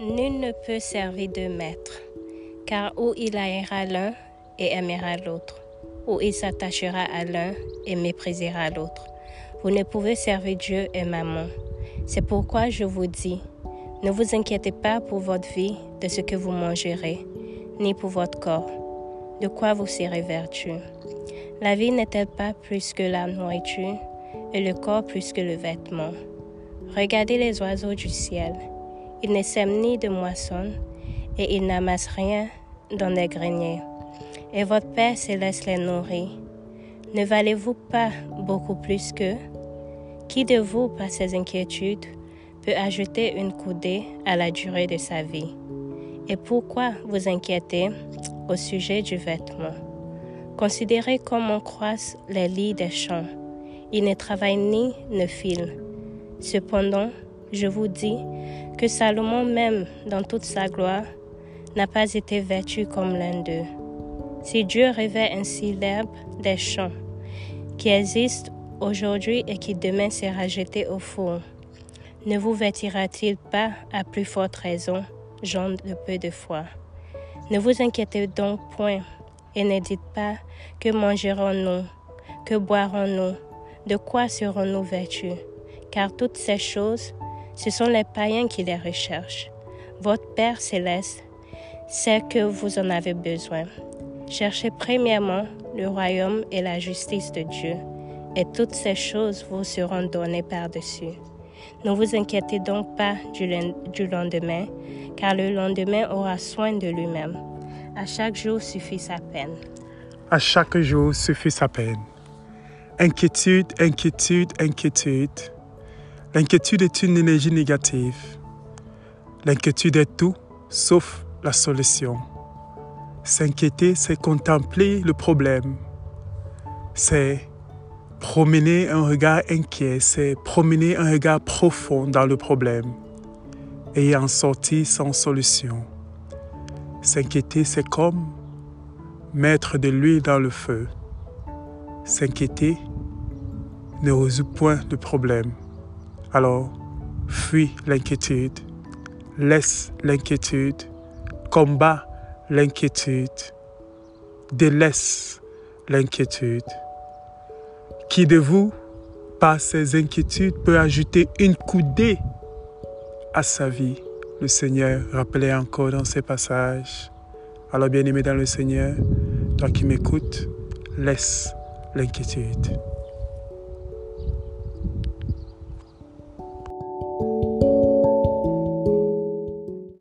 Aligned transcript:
nul 0.00 0.40
ne 0.40 0.52
peut 0.52 0.80
servir 0.80 1.28
deux 1.28 1.48
maîtres, 1.50 2.00
car 2.66 2.92
ou 2.96 3.12
il 3.16 3.36
haïra 3.36 3.84
l'un 3.84 4.14
et 4.58 4.72
aimera 4.72 5.16
l'autre, 5.18 5.60
ou 6.06 6.20
il 6.20 6.32
s'attachera 6.32 7.02
à 7.02 7.24
l'un 7.24 7.52
et 7.86 7.96
méprisera 7.96 8.70
l'autre. 8.70 9.04
Vous 9.62 9.70
ne 9.70 9.82
pouvez 9.82 10.14
servir 10.14 10.56
Dieu 10.56 10.88
et 10.94 11.04
maman. 11.04 11.46
C'est 12.06 12.22
pourquoi 12.22 12.70
je 12.70 12.84
vous 12.84 13.06
dis, 13.06 13.40
ne 14.02 14.10
vous 14.10 14.34
inquiétez 14.34 14.72
pas 14.72 15.00
pour 15.00 15.18
votre 15.18 15.48
vie 15.52 15.76
de 16.00 16.08
ce 16.08 16.22
que 16.22 16.36
vous 16.36 16.50
mangerez, 16.50 17.18
ni 17.78 17.92
pour 17.92 18.08
votre 18.08 18.40
corps, 18.40 18.70
de 19.42 19.48
quoi 19.48 19.74
vous 19.74 19.86
serez 19.86 20.22
vertu? 20.22 20.70
La 21.60 21.74
vie 21.74 21.90
n'est-elle 21.90 22.26
pas 22.26 22.54
plus 22.54 22.94
que 22.94 23.02
la 23.02 23.26
nourriture, 23.26 23.98
et 24.54 24.62
le 24.62 24.72
corps 24.72 25.04
plus 25.04 25.34
que 25.34 25.42
le 25.42 25.56
vêtement? 25.56 26.12
Regardez 26.96 27.36
les 27.36 27.60
oiseaux 27.60 27.94
du 27.94 28.08
ciel. 28.08 28.54
Ils 29.22 29.32
ne 29.32 29.42
sèment 29.42 29.80
ni 29.80 29.98
de 29.98 30.08
moissonnent, 30.08 30.78
et 31.38 31.56
ils 31.56 31.66
n'amassent 31.66 32.08
rien 32.08 32.48
dans 32.98 33.08
les 33.08 33.28
greniers. 33.28 33.80
Et 34.52 34.64
votre 34.64 34.88
Père 34.88 35.16
céleste 35.16 35.66
les 35.66 35.78
nourrit. 35.78 36.38
Ne 37.14 37.24
valez-vous 37.24 37.74
pas 37.74 38.10
beaucoup 38.40 38.74
plus 38.74 39.12
qu'eux? 39.12 39.36
Qui 40.28 40.44
de 40.44 40.58
vous, 40.58 40.88
par 40.88 41.10
ses 41.10 41.34
inquiétudes, 41.34 42.06
peut 42.64 42.74
ajouter 42.76 43.34
une 43.36 43.52
coudée 43.52 44.04
à 44.26 44.36
la 44.36 44.50
durée 44.50 44.86
de 44.86 44.96
sa 44.96 45.22
vie? 45.22 45.54
Et 46.28 46.36
pourquoi 46.36 46.92
vous 47.04 47.28
inquiétez 47.28 47.90
au 48.48 48.56
sujet 48.56 49.02
du 49.02 49.16
vêtement? 49.16 49.74
Considérez 50.56 51.18
comment 51.18 51.60
croissent 51.60 52.16
les 52.28 52.48
lits 52.48 52.74
des 52.74 52.90
champs. 52.90 53.24
Ils 53.92 54.04
ne 54.04 54.14
travaillent 54.14 54.56
ni 54.56 54.92
ne 55.10 55.26
filent. 55.26 55.76
Cependant, 56.38 57.10
je 57.52 57.66
vous 57.66 57.88
dis 57.88 58.18
que 58.78 58.88
Salomon 58.88 59.44
même, 59.44 59.86
dans 60.06 60.22
toute 60.22 60.44
sa 60.44 60.68
gloire, 60.68 61.04
n'a 61.76 61.86
pas 61.86 62.12
été 62.14 62.40
vêtu 62.40 62.86
comme 62.86 63.14
l'un 63.14 63.42
d'eux. 63.42 63.66
Si 64.42 64.64
Dieu 64.64 64.88
revêt 64.88 65.30
ainsi 65.32 65.72
l'herbe 65.74 66.08
des 66.42 66.56
champs, 66.56 66.92
qui 67.76 67.88
existe 67.88 68.50
aujourd'hui 68.80 69.44
et 69.46 69.58
qui 69.58 69.74
demain 69.74 70.10
sera 70.10 70.48
jetée 70.48 70.86
au 70.86 70.98
four, 70.98 71.40
ne 72.26 72.38
vous 72.38 72.54
vêtira-t-il 72.54 73.36
pas 73.36 73.70
à 73.92 74.04
plus 74.04 74.24
forte 74.24 74.56
raison, 74.56 75.04
gens 75.42 75.70
de 75.70 75.94
peu 76.06 76.18
de 76.18 76.30
foi? 76.30 76.64
Ne 77.50 77.58
vous 77.58 77.82
inquiétez 77.82 78.26
donc 78.26 78.60
point 78.76 79.00
et 79.54 79.64
ne 79.64 79.78
dites 79.80 80.00
pas 80.14 80.34
que 80.78 80.90
mangerons-nous, 80.90 81.84
que 82.46 82.54
boirons-nous, 82.54 83.34
de 83.86 83.96
quoi 83.96 84.28
serons-nous 84.28 84.82
vêtus, 84.82 85.32
car 85.90 86.14
toutes 86.14 86.36
ces 86.36 86.58
choses, 86.58 87.14
ce 87.54 87.70
sont 87.70 87.86
les 87.86 88.04
païens 88.04 88.48
qui 88.48 88.64
les 88.64 88.76
recherchent. 88.76 89.50
Votre 90.00 90.34
Père 90.34 90.60
céleste 90.60 91.22
sait 91.88 92.22
que 92.30 92.44
vous 92.44 92.78
en 92.78 92.88
avez 92.90 93.14
besoin. 93.14 93.64
Cherchez 94.28 94.70
premièrement 94.70 95.44
le 95.76 95.88
royaume 95.88 96.44
et 96.50 96.62
la 96.62 96.78
justice 96.78 97.32
de 97.32 97.42
Dieu, 97.42 97.74
et 98.36 98.44
toutes 98.54 98.74
ces 98.74 98.94
choses 98.94 99.44
vous 99.50 99.64
seront 99.64 100.06
données 100.06 100.42
par-dessus. 100.42 101.18
Ne 101.84 101.90
vous 101.90 102.14
inquiétez 102.14 102.58
donc 102.58 102.96
pas 102.96 103.14
du, 103.34 103.46
lendemain, 104.06 104.66
car 105.16 105.34
le 105.34 105.50
lendemain 105.50 106.08
aura 106.10 106.38
soin 106.38 106.72
de 106.74 106.88
lui-même. 106.88 107.36
À 107.96 108.06
chaque 108.06 108.36
jour 108.36 108.62
suffit 108.62 108.98
sa 108.98 109.16
peine. 109.18 109.56
À 110.30 110.38
chaque 110.38 110.78
jour 110.78 111.14
suffit 111.14 111.50
sa 111.50 111.68
peine. 111.68 111.98
Inquiétude, 112.98 113.66
inquiétude, 113.80 114.52
inquiétude. 114.60 115.30
L'inquiétude 116.32 116.82
est 116.82 117.02
une 117.02 117.16
énergie 117.16 117.50
négative. 117.50 118.14
L'inquiétude 119.44 119.96
est 119.96 120.16
tout 120.16 120.34
sauf 120.68 121.26
la 121.42 121.52
solution. 121.52 122.18
S'inquiéter, 123.24 123.96
c'est 123.96 124.14
contempler 124.14 125.00
le 125.00 125.12
problème. 125.12 125.74
C'est 126.94 127.48
promener 128.20 128.88
un 128.88 129.02
regard 129.02 129.42
inquiet, 129.50 129.98
c'est 129.98 130.36
promener 130.44 130.96
un 130.96 131.10
regard 131.10 131.40
profond 131.40 132.06
dans 132.06 132.26
le 132.26 132.36
problème 132.36 132.92
et 133.96 134.14
en 134.14 134.28
sortir 134.28 134.86
sans 134.86 135.12
solution. 135.12 135.84
S'inquiéter, 137.02 137.64
c'est 137.64 137.88
comme 137.88 138.28
mettre 139.34 139.78
de 139.78 139.88
l'huile 139.88 140.22
dans 140.22 140.38
le 140.38 140.50
feu. 140.50 140.86
S'inquiéter 142.04 142.78
ne 144.02 144.12
résout 144.12 144.44
point 144.44 144.78
le 144.88 144.96
problème. 144.96 145.50
Alors, 146.32 146.70
fuis 147.26 147.74
l'inquiétude, 147.88 148.56
laisse 149.36 149.92
l'inquiétude, 150.04 150.76
combat 151.50 152.06
l'inquiétude, 152.50 153.28
délaisse 154.52 155.40
l'inquiétude. 155.88 156.62
Qui 158.08 158.26
de 158.26 158.36
vous, 158.36 158.72
par 159.40 159.60
ses 159.60 159.96
inquiétudes, 159.96 160.54
peut 160.64 160.78
ajouter 160.78 161.28
une 161.40 161.56
coudée 161.56 162.18
à 163.34 163.42
sa 163.42 163.68
vie? 163.68 164.00
Le 164.40 164.46
Seigneur 164.46 165.02
rappelait 165.12 165.52
encore 165.52 165.90
dans 165.90 166.04
ces 166.04 166.22
passages. 166.22 167.10
Alors 167.72 167.88
bien-aimé 167.88 168.22
dans 168.22 168.34
le 168.34 168.46
Seigneur, 168.46 168.94
toi 169.58 169.68
qui 169.68 169.84
m'écoutes, 169.84 170.48
laisse 170.96 171.52
l'inquiétude. 171.94 172.78